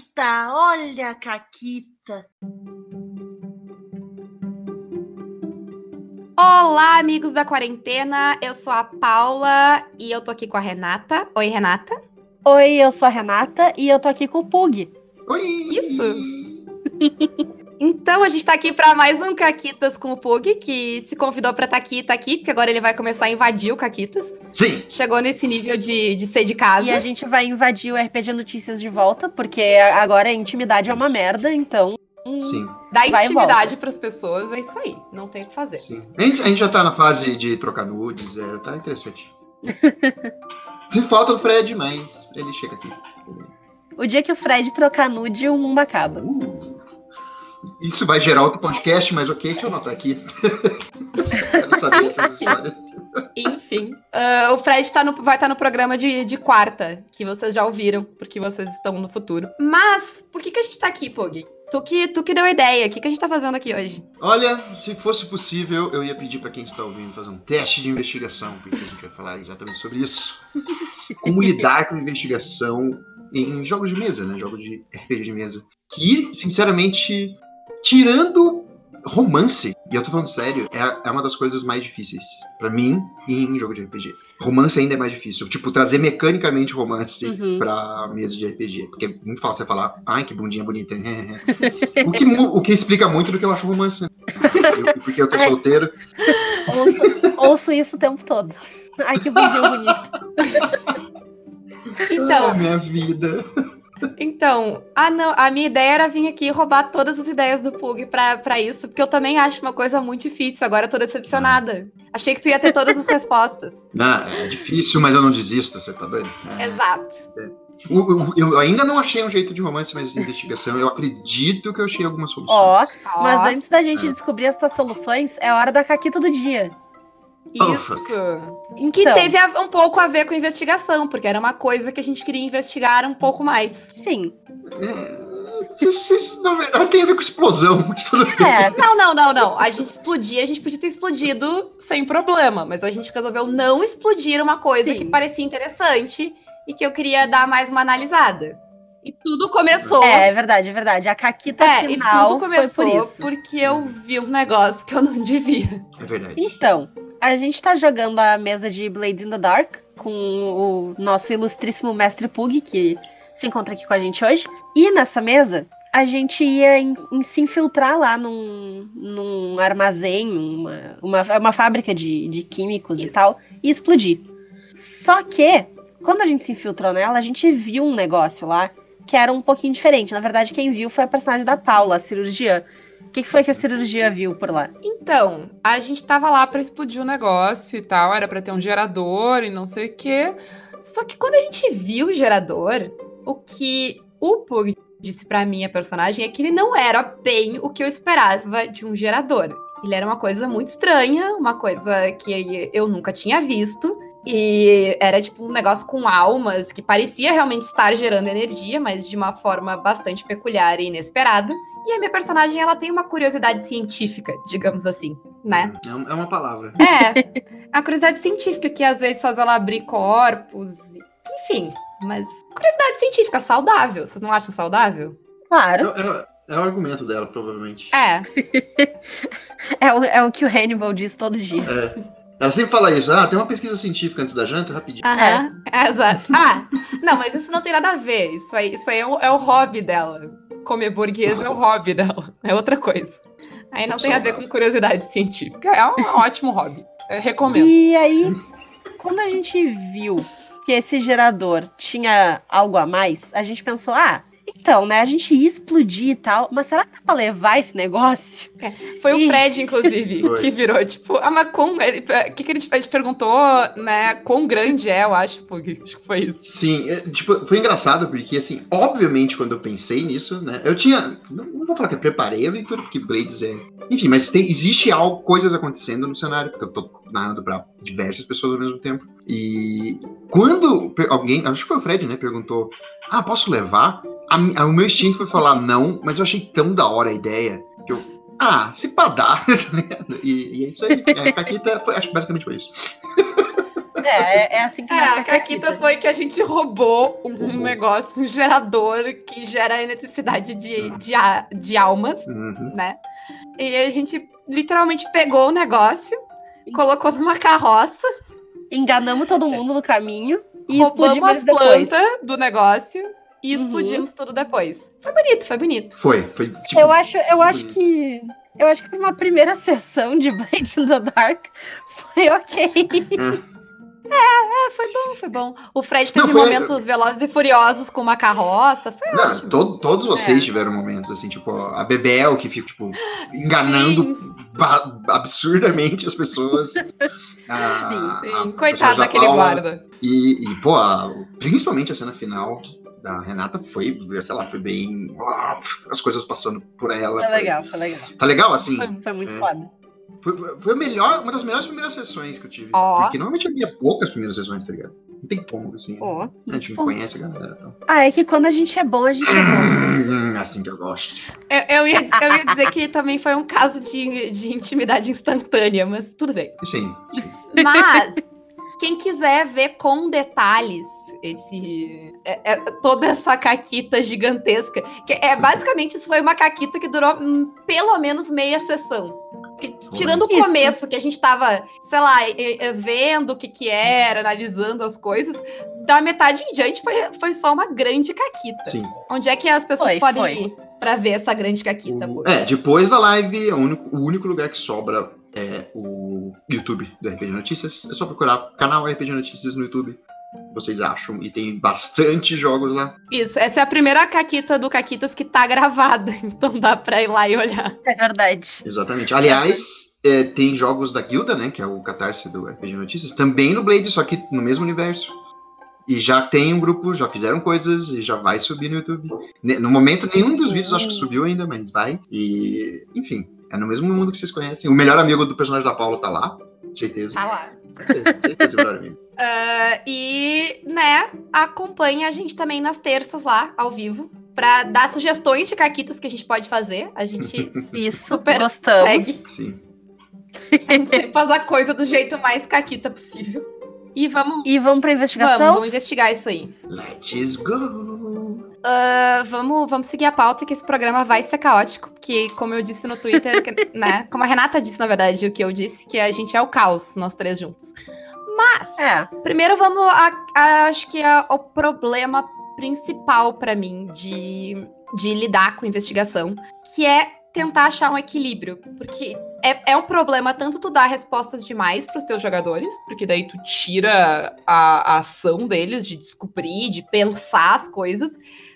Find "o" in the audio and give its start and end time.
14.38-14.46, 20.12-20.16, 23.72-23.76, 27.90-27.96, 35.44-35.46, 41.32-41.38, 43.96-44.06, 44.32-44.36, 45.48-45.56, 54.54-54.58, 62.86-62.90, 92.06-92.12, 92.24-92.60, 97.96-97.98, 160.10-160.94, 183.06-183.10, 187.00-187.04, 189.86-189.96, 192.08-192.12, 193.26-193.34, 194.20-194.38, 197.60-197.70, 226.58-226.62, 229.94-230.04, 230.22-230.30, 230.44-230.48, 239.06-239.18, 239.30-239.36, 241.50-241.52, 259.24-259.28, 261.76-261.80, 281.78-281.80, 284.66-284.72, 305.48-305.52, 325.72-325.82, 380.24-380.28, 383.32-383.36, 392.08-392.26, 393.52-393.56, 393.96-394.00, 395.74-396.32, 411.66-411.82, 424.70-424.74, 455.26-455.32, 456.42-456.46, 461.28-461.38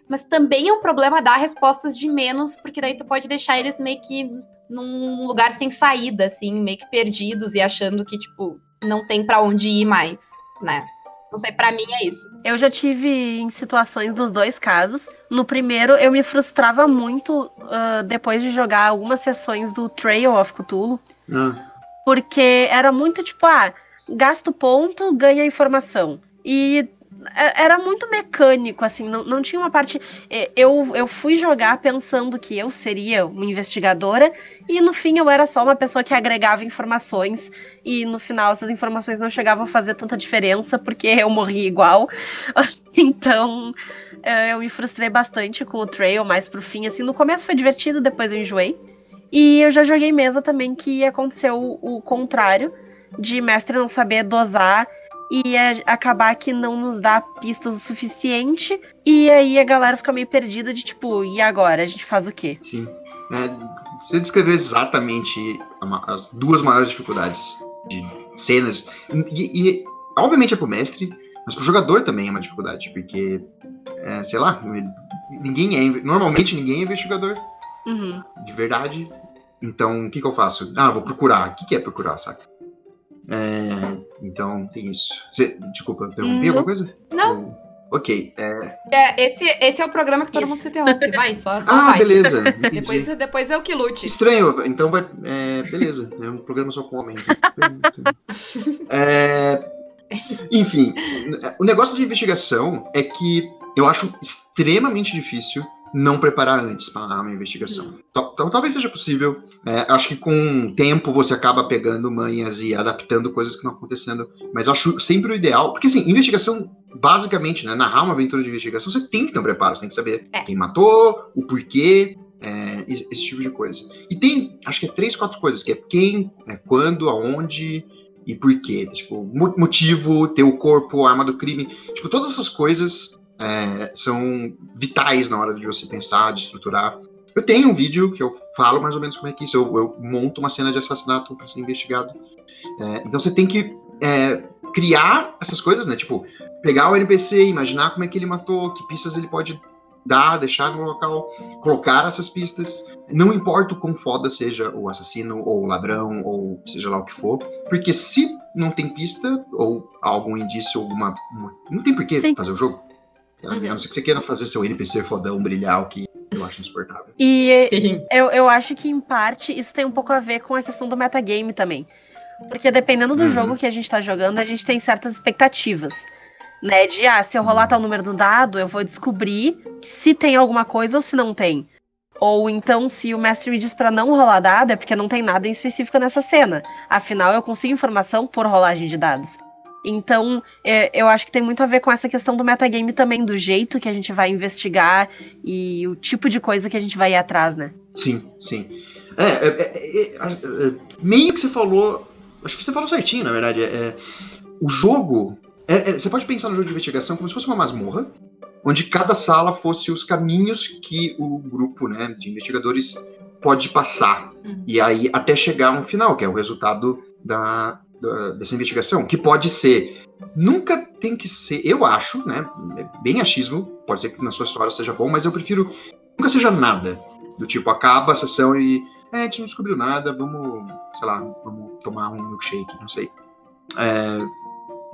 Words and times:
mas 0.09 0.25
também 0.25 0.69
é 0.69 0.73
um 0.73 0.81
problema 0.81 1.23
dar 1.23 1.37
respostas 1.37 1.97
de 1.97 2.09
menos, 2.09 2.57
porque 2.57 2.81
daí 2.81 2.97
tu 2.97 3.05
pode 3.05 3.29
deixar 3.29 3.59
eles 3.59 3.79
meio 3.79 4.01
que 4.01 4.31
num 4.69 5.27
lugar 5.27 5.53
sem 5.53 5.71
saída, 5.71 6.27
assim, 6.27 6.63
meio 6.63 6.79
que 6.79 6.87
perdidos 6.91 7.55
e 7.55 7.61
achando 7.61 8.05
que, 8.05 8.19
tipo, 8.19 8.59
não 8.83 9.07
tem 9.07 9.25
pra 9.25 9.41
onde 9.41 9.69
ir 9.69 9.85
mais, 9.85 10.21
né? 10.63 10.87
Não 11.31 11.39
sei, 11.39 11.51
pra 11.51 11.73
mim 11.73 11.85
é 12.01 12.07
isso. 12.07 12.29
Eu 12.45 12.57
já 12.57 12.71
tive 12.71 13.41
em 13.41 13.51
situações 13.51 14.15
dos 14.15 14.31
dois 14.31 14.57
casos. 14.57 15.09
No 15.29 15.45
primeiro, 15.45 15.95
eu 15.95 16.13
me 16.13 16.23
frustrava 16.23 16.87
muito 16.87 17.51
ah, 17.63 18.03
depois 18.03 18.41
de 18.41 18.53
jogar 18.53 18.87
algumas 18.87 19.19
sessões 19.21 19.73
do 19.73 19.89
Trail 19.89 20.33
of 20.33 20.53
Cthulhu. 20.53 21.01
Ah, 21.33 21.73
Porque 22.05 22.69
era 22.71 22.93
muito 22.93 23.25
tipo, 23.25 23.45
ah, 23.47 23.73
gasto 24.09 24.53
ponto, 24.53 25.13
ganha 25.13 25.45
informação. 25.45 26.21
E 26.45 26.89
era 27.35 27.79
muito 27.79 28.09
mecânico, 28.11 28.85
assim, 28.85 29.09
não, 29.09 29.25
não 29.25 29.43
tinha 29.43 29.61
uma 29.61 29.71
parte. 29.71 30.01
é, 30.29 30.51
Eu, 30.57 30.95
eu 30.95 31.07
fui 31.07 31.37
jogar 31.37 31.79
pensando 31.79 32.39
que 32.39 32.59
eu 32.59 32.71
seria 32.71 33.27
uma 33.27 33.45
investigadora, 33.45 34.33
e 34.69 34.81
no 34.81 34.93
fim 34.93 35.19
eu 35.19 35.29
era 35.29 35.47
só 35.47 35.63
uma 35.63 35.77
pessoa 35.77 36.03
que 36.03 36.15
agregava 36.15 36.65
informações, 36.65 37.51
e 37.85 38.05
no 38.05 38.19
final 38.19 38.53
essas 38.53 38.71
informações 38.71 39.19
não 39.19 39.31
chegavam 39.31 39.65
a 39.65 39.67
fazer 39.67 39.95
tanta 39.95 40.17
diferença, 40.17 40.79
porque 40.79 41.09
eu 41.09 41.31
morri 41.31 41.67
igual. 41.67 42.09
então 42.97 43.75
é, 44.23 44.53
eu 44.53 44.59
me 44.59 44.71
frustrei 44.71 45.11
bastante 45.11 45.65
com 45.65 45.79
o 45.79 45.87
Trail 45.87 46.25
mais 46.25 46.49
pro 46.49 46.63
fim. 46.63 46.87
Assim, 46.87 47.03
no 47.03 47.15
começo 47.15 47.47
foi 47.47 47.55
divertido, 47.55 48.01
depois 48.01 48.33
eu 48.33 48.39
enjoei. 48.41 48.79
E 49.31 49.61
eu 49.61 49.71
já 49.71 49.83
joguei 49.83 50.13
mesa 50.13 50.41
também 50.41 50.75
que 50.75 51.05
aconteceu 51.05 51.79
o 51.83 52.01
contrário, 52.01 52.73
de 53.19 53.41
mestre 53.41 53.77
não 53.77 53.89
saber 53.89 54.23
dosar 54.23 54.87
e 55.31 55.57
é, 55.57 55.83
acabar 55.87 56.35
que 56.37 56.53
não 56.53 56.81
nos 56.81 57.01
dá 57.01 57.21
pistas 57.41 57.77
o 57.77 57.81
suficiente. 57.81 58.81
E 59.05 59.31
aí 59.31 59.59
a 59.59 59.65
galera 59.65 59.97
fica 59.97 60.13
meio 60.13 60.27
perdida 60.27 60.73
de 60.73 60.83
tipo, 60.83 61.25
e 61.25 61.41
agora? 61.41 61.83
A 61.83 61.87
gente 61.87 62.05
faz 62.05 62.27
o 62.27 62.33
quê? 62.33 62.59
sim. 62.61 62.87
É, 63.33 63.49
você 64.01 64.21
descreveu 64.21 64.55
exatamente 64.55 65.59
as 66.07 66.29
duas 66.29 66.61
maiores 66.61 66.91
dificuldades 66.91 67.41
de 67.89 68.05
cenas. 68.37 68.87
E, 69.31 69.81
e, 69.81 69.85
obviamente 70.19 70.53
é 70.53 70.57
pro 70.57 70.67
mestre, 70.67 71.11
mas 71.47 71.55
pro 71.55 71.65
jogador 71.65 72.03
também 72.03 72.29
é 72.29 72.31
uma 72.31 72.41
dificuldade, 72.41 72.91
porque, 72.93 73.43
é, 73.99 74.23
sei 74.25 74.39
lá, 74.39 74.61
ninguém 75.31 75.77
é. 75.77 76.03
Normalmente 76.03 76.55
ninguém 76.55 76.81
é 76.81 76.83
investigador. 76.83 77.37
Uhum. 77.87 78.23
de 78.47 78.53
verdade. 78.53 79.09
Então, 79.61 80.07
o 80.07 80.11
que, 80.11 80.21
que 80.21 80.27
eu 80.27 80.35
faço? 80.35 80.73
Ah, 80.77 80.91
vou 80.91 81.03
procurar. 81.03 81.51
O 81.51 81.55
que, 81.55 81.67
que 81.67 81.75
é 81.75 81.79
procurar, 81.79 82.19
saca? 82.19 82.43
É, 83.31 83.97
então, 84.23 84.67
tem 84.69 84.91
isso. 84.91 85.09
Você, 85.33 85.57
desculpa, 85.73 86.05
eu 86.05 86.09
interrompi 86.11 86.41
Não. 86.41 86.47
alguma 86.49 86.65
coisa? 86.65 86.95
Não. 87.13 87.45
Ou- 87.45 87.65
ok. 87.99 88.35
é- 88.37 88.79
É, 88.93 89.25
esse, 89.27 89.45
esse 89.61 89.81
é 89.81 89.85
o 89.85 89.89
programa 89.89 90.27
que 90.27 90.33
todo 90.33 90.43
Isso. 90.43 90.51
mundo 90.53 90.61
se 90.61 90.69
interrompe. 90.69 91.11
Vai, 91.13 91.35
só, 91.37 91.59
só 91.63 91.71
Ah, 91.71 91.85
vai. 91.91 91.99
beleza. 91.99 92.41
entendi. 92.49 92.71
Depois, 92.81 93.07
depois 93.17 93.51
eu 93.51 93.63
que 93.63 93.75
lute. 93.75 94.07
Estranho, 94.07 94.65
então 94.67 94.91
vai. 94.91 95.07
É, 95.25 95.63
beleza, 95.63 96.11
é 96.21 96.29
um 96.29 96.39
programa 96.39 96.71
só 96.71 96.83
com 96.83 96.97
homem. 96.97 97.17
É, 98.91 99.63
enfim, 100.51 100.95
o 101.59 101.65
negócio 101.65 101.95
de 101.97 102.03
investigação 102.03 102.91
é 102.95 103.03
que 103.03 103.49
eu 103.77 103.87
acho 103.87 104.13
extremamente 104.23 105.13
difícil 105.13 105.65
não 105.95 106.19
preparar 106.19 106.59
antes 106.59 106.89
para 106.89 107.21
uma 107.21 107.31
investigação. 107.33 107.95
Tal- 108.13 108.35
Talvez 108.51 108.75
seja 108.75 108.89
possível. 108.89 109.43
É, 109.65 109.87
acho 109.93 110.09
que 110.09 110.17
com 110.17 110.67
o 110.67 110.75
tempo 110.75 111.13
você 111.13 111.33
acaba 111.33 111.65
pegando 111.65 112.11
manhas 112.11 112.61
e 112.61 112.75
adaptando 112.75 113.31
coisas 113.31 113.55
que 113.55 113.59
estão 113.61 113.71
acontecendo. 113.73 114.29
Mas 114.53 114.69
acho 114.69 114.99
sempre 114.99 115.33
o 115.33 115.35
ideal. 115.37 115.73
Porque 115.73 115.87
assim, 115.87 116.11
investigação, 116.11 116.69
basicamente, 117.01 117.65
né? 117.65 117.75
Narrar 117.75 118.03
uma 118.03 118.13
aventura 118.13 118.43
de 118.43 118.49
investigação, 118.49 118.91
você 118.91 119.07
tem 119.09 119.27
que 119.27 119.33
ter 119.33 119.39
um 119.39 119.43
preparo, 119.45 119.77
você 119.77 119.81
tem 119.83 119.89
que 119.89 119.95
saber 119.95 120.25
É. 120.33 120.43
quem 120.43 120.57
matou, 120.57 121.17
o 121.35 121.47
porquê. 121.47 122.17
é, 122.41 122.85
esse, 122.93 123.09
tipo 123.25 123.41
de 123.41 123.49
coisa. 123.49 123.81
E 124.11 124.17
tem, 124.17 124.59
acho 124.67 124.79
que 124.79 124.85
é 124.85 124.93
três, 124.93 125.17
quatro 125.17 125.41
coisas, 125.41 125.63
que 125.63 125.73
é 125.73 125.77
quem, 125.77 126.31
é 126.47 126.57
quando, 126.59 127.09
aonde 127.09 127.83
e 128.27 128.35
por 128.35 128.55
quê. 128.61 128.87
Tipo, 128.93 129.25
mo- 129.25 129.55
motivo, 129.57 130.29
ter 130.29 130.43
o 130.43 130.59
corpo, 130.59 131.07
a 131.07 131.11
arma 131.11 131.25
do 131.25 131.39
crime. 131.39 131.67
Tipo, 131.95 132.11
todas 132.11 132.33
essas 132.33 132.51
coisas 132.51 133.19
é, 133.39 133.93
são 133.95 134.53
vitais 134.75 135.29
na 135.29 135.39
hora 135.39 135.55
de 135.55 135.67
você 135.67 135.87
pensar, 135.87 136.33
de 136.33 136.43
estruturar. 136.43 136.99
Eu 137.35 137.43
tenho 137.43 137.69
um 137.69 137.75
vídeo 137.75 138.13
que 138.13 138.23
eu 138.23 138.33
falo 138.57 138.81
mais 138.81 138.95
ou 138.95 139.01
menos 139.01 139.17
como 139.17 139.29
é 139.29 139.33
que 139.33 139.43
é 139.43 139.47
isso. 139.47 139.57
Eu, 139.57 139.77
eu 139.77 139.97
monto 139.99 140.41
uma 140.41 140.49
cena 140.49 140.71
de 140.71 140.79
assassinato 140.79 141.35
para 141.35 141.49
ser 141.49 141.61
investigado. 141.61 142.13
É, 142.79 143.03
então 143.07 143.19
você 143.19 143.33
tem 143.35 143.47
que 143.47 143.77
é, 144.01 144.45
criar 144.73 145.37
essas 145.41 145.61
coisas, 145.61 145.85
né? 145.85 145.97
Tipo, 145.97 146.25
pegar 146.63 146.91
o 146.91 146.97
NPC, 146.97 147.45
imaginar 147.45 147.91
como 147.91 148.05
é 148.05 148.09
que 148.09 148.17
ele 148.17 148.27
matou, 148.27 148.73
que 148.73 148.87
pistas 148.87 149.17
ele 149.17 149.27
pode 149.27 149.61
dar, 150.07 150.37
deixar 150.37 150.71
no 150.77 150.83
local, 150.85 151.29
colocar 151.63 152.07
essas 152.07 152.29
pistas. 152.29 152.85
Não 153.11 153.33
importa 153.33 153.75
o 153.75 153.81
quão 153.81 153.95
foda 153.97 154.31
seja 154.31 154.71
o 154.71 154.89
assassino, 154.89 155.43
ou 155.45 155.65
o 155.65 155.67
ladrão, 155.67 156.23
ou 156.23 156.63
seja 156.67 156.89
lá 156.91 156.99
o 156.99 157.05
que 157.05 157.15
for. 157.15 157.39
Porque 157.69 157.93
se 157.93 158.29
não 158.55 158.71
tem 158.71 158.91
pista, 158.91 159.45
ou 159.53 159.91
algum 160.01 160.37
indício, 160.37 160.81
alguma. 160.81 161.15
uma- 161.33 161.53
Não 161.71 161.83
tem 161.83 161.95
por 161.95 162.07
que 162.07 162.21
Sim. 162.21 162.35
fazer 162.37 162.53
o 162.53 162.57
jogo. 162.57 162.81
A 163.47 163.55
Uhum. 163.55 163.61
não 163.61 163.79
ser 163.79 163.89
que 163.89 163.95
você 163.95 164.03
queira 164.03 164.21
fazer 164.21 164.47
seu 164.47 164.65
NPC 164.65 165.03
fodão 165.05 165.43
brilhar, 165.43 165.83
o 165.83 165.87
que 165.87 166.05
eu 166.33 166.45
acho 166.45 166.61
insuportável. 166.61 167.15
E 167.19 167.69
Sim. 167.71 168.05
eu, 168.11 168.27
eu 168.31 168.49
acho 168.49 168.75
que, 168.75 168.89
em 168.89 169.01
parte, 169.01 169.57
isso 169.57 169.73
tem 169.73 169.85
um 169.85 169.91
pouco 169.91 170.13
a 170.13 170.21
ver 170.21 170.41
com 170.41 170.55
a 170.55 170.63
questão 170.63 170.89
do 170.89 170.97
metagame 170.97 171.53
também. 171.53 171.87
Porque 172.49 172.71
dependendo 172.71 173.15
do 173.15 173.23
Uhum. 173.23 173.29
jogo 173.29 173.57
que 173.57 173.67
a 173.67 173.71
gente 173.71 173.89
tá 173.89 174.01
jogando, 174.01 174.39
a 174.39 174.45
gente 174.45 174.65
tem 174.65 174.81
certas 174.81 175.13
expectativas. 175.15 175.95
Né? 176.63 176.87
De, 176.87 177.07
ah, 177.07 177.23
se 177.23 177.37
eu 177.39 177.43
rolar 177.43 177.67
tal 177.67 177.79
número 177.79 178.03
do 178.03 178.15
dado, 178.15 178.59
eu 178.59 178.67
vou 178.67 178.83
descobrir 178.83 179.57
se 179.83 180.15
tem 180.15 180.35
alguma 180.35 180.65
coisa 180.65 180.97
ou 180.99 181.03
se 181.03 181.15
não 181.15 181.35
tem. 181.35 181.69
Ou 182.21 182.49
então, 182.49 182.89
se 182.89 183.13
o 183.13 183.19
mestre 183.19 183.51
me 183.51 183.59
diz 183.59 183.75
pra 183.75 183.91
não 183.91 184.11
rolar 184.11 184.41
dado, 184.41 184.71
é 184.71 184.77
porque 184.77 184.97
não 184.97 185.09
tem 185.09 185.21
nada 185.23 185.47
em 185.47 185.51
específico 185.51 185.99
nessa 185.99 186.23
cena. 186.23 186.63
Afinal, 186.89 187.33
eu 187.33 187.43
consigo 187.43 187.73
informação 187.75 188.27
por 188.27 188.47
rolagem 188.47 188.89
de 188.89 188.97
dados. 188.97 189.29
Então, 189.85 190.43
é, 190.65 190.91
eu 190.99 191.09
acho 191.09 191.27
que 191.27 191.33
tem 191.33 191.43
muito 191.43 191.63
a 191.63 191.67
ver 191.67 191.81
com 191.81 191.93
essa 191.93 192.09
questão 192.09 192.37
do 192.37 192.45
metagame 192.45 192.93
também, 192.93 193.25
do 193.25 193.37
jeito 193.37 193.79
que 193.79 193.89
a 193.89 193.93
gente 193.93 194.13
vai 194.13 194.31
investigar 194.31 195.09
e 195.45 195.87
o 195.87 195.95
tipo 195.95 196.29
de 196.31 196.41
coisa 196.41 196.71
que 196.71 196.77
a 196.77 196.81
gente 196.81 196.97
vai 196.97 197.13
ir 197.13 197.17
atrás, 197.17 197.57
né? 197.57 197.73
Sim, 197.95 198.23
sim. 198.39 198.67
É, 199.17 199.25
é, 199.25 199.49
é, 199.49 199.63
é, 199.63 200.17
é, 200.17 200.33
é, 200.33 200.73
meio 201.03 201.33
que 201.35 201.41
você 201.41 201.49
falou. 201.49 202.11
Acho 202.45 202.57
que 202.57 202.65
você 202.65 202.73
falou 202.73 202.89
certinho, 202.89 203.25
na 203.25 203.33
verdade. 203.33 203.63
É, 203.63 203.67
é, 203.67 203.97
o 204.61 204.69
jogo. 204.69 205.39
é, 205.69 205.91
é, 205.91 205.93
você 205.99 206.09
pode 206.11 206.25
pensar 206.25 206.49
no 206.49 206.55
jogo 206.55 206.67
de 206.67 206.73
investigação 206.73 207.17
como 207.17 207.29
se 207.29 207.35
fosse 207.35 207.47
uma 207.47 207.57
masmorra, 207.57 208.07
onde 208.65 208.85
cada 208.85 209.15
sala 209.15 209.53
fosse 209.53 209.91
os 209.93 210.03
caminhos 210.03 210.67
que 210.83 211.15
o 211.19 211.39
grupo 211.39 211.89
né, 211.89 212.15
de 212.19 212.31
investigadores 212.31 212.95
pode 213.41 213.69
passar. 213.69 214.33
Uhum. 214.45 214.65
E 214.67 214.81
aí 214.81 215.11
até 215.13 215.37
chegar 215.37 215.69
a 215.69 215.81
um 215.81 215.85
final, 215.85 216.17
que 216.17 216.25
é 216.25 216.29
o 216.29 216.33
resultado 216.33 216.99
da- 217.23 217.79
dessa 218.39 218.55
investigação, 218.55 219.05
que 219.05 219.17
pode 219.17 219.49
ser. 219.49 220.03
Nunca 220.37 220.77
tem 221.01 221.17
que 221.17 221.29
ser, 221.29 221.61
eu 221.65 221.85
acho, 221.85 222.27
né? 222.27 222.49
é 222.79 223.03
Bem 223.03 223.21
achismo, 223.21 223.65
pode 223.87 224.01
ser 224.01 224.11
que 224.11 224.25
na 224.25 224.31
sua 224.31 224.47
história 224.47 224.71
seja 224.71 224.93
bom, 224.93 225.09
mas 225.09 225.25
eu 225.25 225.33
prefiro 225.33 225.71
nunca 226.19 226.31
seja 226.31 226.51
nada. 226.51 226.99
Do 227.39 227.47
tipo, 227.47 227.69
acaba 227.69 228.13
a 228.13 228.15
sessão 228.15 228.55
e. 228.57 228.83
É, 229.13 229.19
a 229.19 229.23
gente 229.25 229.41
não 229.41 229.47
descobriu 229.47 229.77
nada, 229.77 230.13
vamos, 230.13 230.71
sei 230.95 231.07
lá, 231.07 231.19
vamos 231.45 231.73
tomar 231.83 232.11
um 232.11 232.29
milkshake, 232.29 232.81
não 232.81 232.89
sei. 232.89 233.11
É, 233.77 234.19